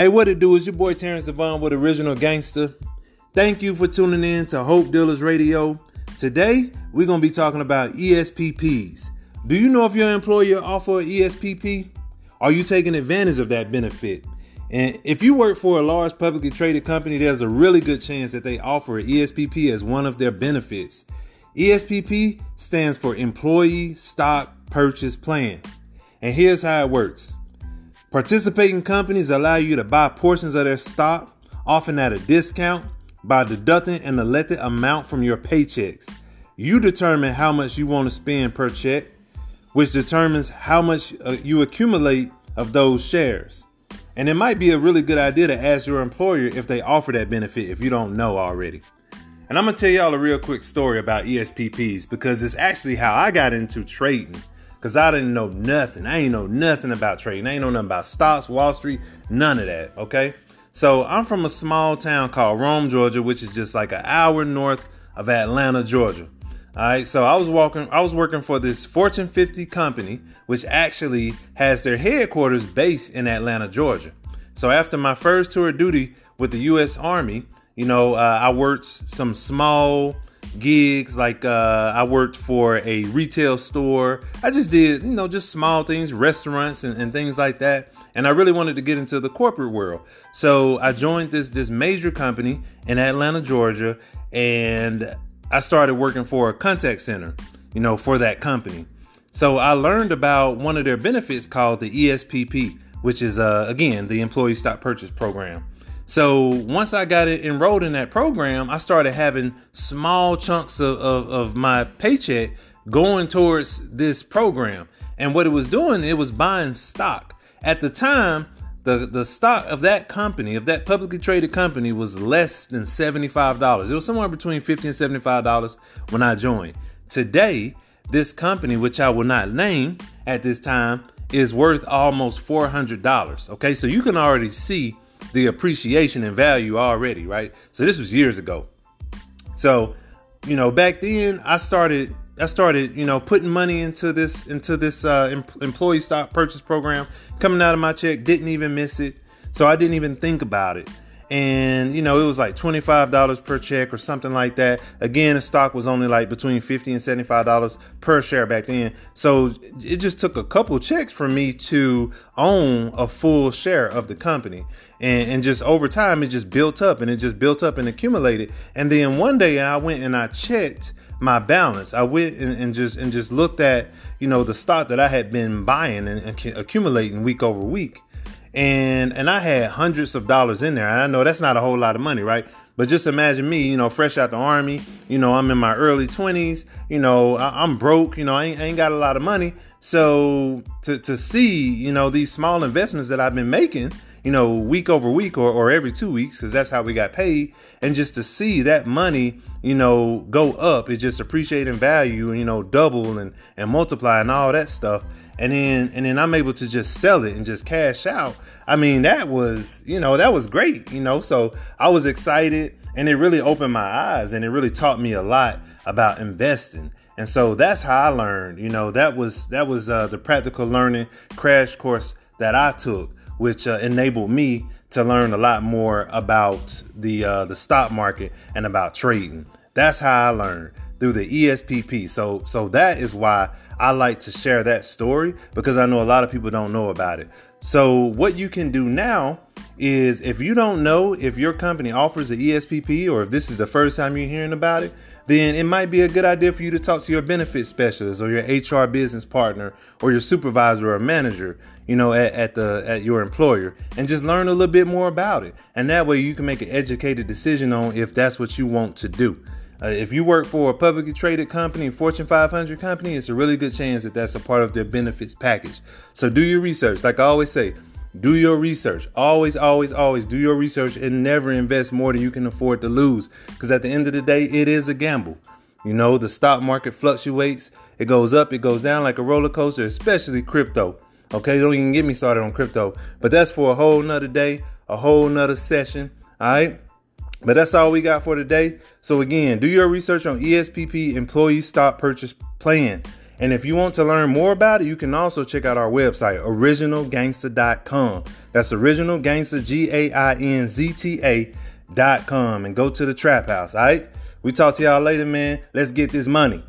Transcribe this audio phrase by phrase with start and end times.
[0.00, 2.72] Hey, what it do is your boy Terrence D'von with Original Gainzta.
[3.34, 5.76] Thank you for tuning in to Hope Dealers Radio.
[6.16, 9.08] Today, we're going to be talking about ESPPs.
[9.48, 11.88] Do you know if your employer offer an ESPP?
[12.40, 14.24] Are you taking advantage of that benefit?
[14.70, 18.30] And if you work for a large publicly traded company, there's a really good chance
[18.30, 21.06] that they offer an ESPP as one of their benefits.
[21.56, 25.60] ESPP stands for Employee Stock Purchase Plan.
[26.22, 27.34] And here's how it works
[28.10, 31.36] Participating companies allow you to buy portions of their stock,
[31.66, 32.86] often at a discount,
[33.22, 36.08] by deducting an elected amount from your paychecks.
[36.56, 39.04] You determine how much you want to spend per check,
[39.74, 43.66] which determines how much uh, you accumulate of those shares.
[44.16, 47.12] And it might be a really good idea to ask your employer if they offer
[47.12, 48.80] that benefit if you don't know already.
[49.50, 53.14] And I'm gonna tell y'all a real quick story about ESPPs because it's actually how
[53.14, 54.42] I got into trading
[54.80, 56.06] Cause I didn't know nothing.
[56.06, 57.48] I ain't know nothing about trading.
[57.48, 59.92] I ain't know nothing about stocks, Wall Street, none of that.
[59.96, 60.34] Okay.
[60.70, 64.44] So I'm from a small town called Rome, Georgia, which is just like an hour
[64.44, 66.28] north of Atlanta, Georgia.
[66.76, 67.06] All right.
[67.06, 71.82] So I was walking, I was working for this Fortune 50 company, which actually has
[71.82, 74.12] their headquarters based in Atlanta, Georgia.
[74.54, 76.96] So after my first tour of duty with the U.S.
[76.96, 80.16] Army, you know, uh, I worked some small
[80.58, 81.16] gigs.
[81.16, 84.22] Like uh, i worked for a retail store.
[84.42, 87.92] I just did you know just small things restaurants and, and, things like that.
[88.14, 90.02] And i really wanted to get into the corporate world.
[90.32, 93.98] So i joined this this major company in atlanta georgia
[94.32, 95.14] and
[95.50, 97.34] i started working for a contact center
[97.74, 98.86] you know for that company.
[99.30, 104.08] So i learned about one of their benefits called the espp which is uh, again
[104.08, 105.64] the employee stock purchase program
[106.08, 111.28] so once I got enrolled in that program, I started having small chunks of, of,
[111.28, 112.52] of, my paycheck
[112.88, 114.88] going towards this program.
[115.18, 117.38] And what it was doing, it was buying stock.
[117.62, 118.46] At the time,
[118.84, 123.90] the, the stock of that company, of that publicly traded company, was less than $75.
[123.90, 125.76] It was somewhere between 50 and $75
[126.08, 126.78] when I joined.
[127.10, 127.74] Today,
[128.10, 133.50] this company, which I will not name at this time, is worth almost $400.
[133.50, 134.96] Okay, so you can already see
[135.32, 137.52] the appreciation and value already, right?
[137.72, 138.66] So this was years ago.
[139.56, 139.94] So,
[140.46, 144.76] you know, back then I started I started, you know, putting money into this into
[144.76, 147.06] this uh, em- employee stock purchase program,
[147.40, 149.16] coming out of my check, didn't even miss it.
[149.50, 150.88] So I didn't even think about it
[151.30, 154.80] and you know it was like $25 per check or something like that.
[155.00, 158.94] Again the stock was only like between 50 and $75 per share back then.
[159.14, 164.08] So it just took a couple checks for me to own a full share of
[164.08, 164.64] the company.
[165.00, 167.88] And, and just over time it just built up and it just built up and
[167.88, 168.52] accumulated.
[168.74, 171.92] And then one day i went and i checked my balance.
[171.92, 173.88] I went and, and just and just looked at
[174.18, 178.00] you know the stock that i had been buying and, and accumulating week over week
[178.54, 180.88] and and I had hundreds of dollars in there.
[180.88, 182.46] I know that's not a whole lot of money, right?
[182.76, 184.80] But just imagine me, you know, fresh out the army.
[185.08, 186.64] You know, I'm in my early 20s.
[186.88, 188.16] You know, I, am broke.
[188.16, 189.54] You know, I ain't, I ain't, got a lot of money.
[189.80, 193.92] So to to see, you know, these small investments that I've been making,
[194.28, 197.14] you know, week over week or, or every two weeks, because that's how we got
[197.14, 201.76] paid, and just to see that money, you know, go up, it just appreciate in
[201.76, 205.02] value, and, you know, double and and multiply and all that stuff
[205.38, 208.36] and then and then I'm able to just sell it and just cash out.
[208.66, 211.22] I mean, that was, you know, that was great, you know.
[211.22, 215.12] So I was excited and it really opened my eyes and it really taught me
[215.12, 216.92] a lot about investing.
[217.16, 220.66] And so that's how I learned, you know, that was that was uh, the practical
[220.66, 226.06] learning crash course that I took, which uh, enabled me to learn a lot more
[226.10, 229.46] about the uh, the stock market and about trading.
[229.74, 232.08] That's how I learned through the ESPP.
[232.08, 236.04] So so that is why I like to share that story because I know a
[236.04, 237.28] lot of people don't know about it.
[237.60, 239.40] So what you can do now
[239.78, 243.56] is if you don't know if your company offers an ESPP or if this is
[243.56, 244.92] the first time you're hearing about it,
[245.26, 248.22] then it might be a good idea for you to talk to your benefit specialist
[248.22, 252.82] or your HR business partner or your supervisor or manager, you know, at, at the
[252.86, 255.54] at your employer and just learn a little bit more about it.
[255.74, 258.96] And that way you can make an educated decision on if that's what you want
[258.96, 259.44] to do.
[259.80, 263.56] Uh, if you work for a publicly traded company, Fortune 500 company, it's a really
[263.56, 265.80] good chance that that's a part of their benefits package.
[266.12, 267.04] So do your research.
[267.04, 267.74] Like I always say,
[268.18, 269.06] do your research.
[269.14, 272.88] Always, always, always do your research and never invest more than you can afford to
[272.88, 273.28] lose.
[273.46, 275.38] Because at the end of the day, it is a gamble.
[275.84, 279.48] You know, the stock market fluctuates, it goes up, it goes down like a roller
[279.48, 280.98] coaster, especially crypto.
[281.32, 282.94] Okay, don't even get me started on crypto.
[283.20, 286.10] But that's for a whole nother day, a whole nother session.
[286.40, 286.80] All right.
[287.42, 288.78] But that's all we got for today.
[289.00, 293.02] So again, do your research on ESPP employee stock purchase plan.
[293.40, 295.90] And if you want to learn more about it, you can also check out our
[295.90, 298.24] website, originalgainzta.com.
[298.52, 303.76] That's originalgainzta, G A I N Z T A.com, and go to the trap house,
[303.76, 304.08] all right?
[304.42, 305.60] We talk to y'all later, man.
[305.72, 306.64] Let's get this money.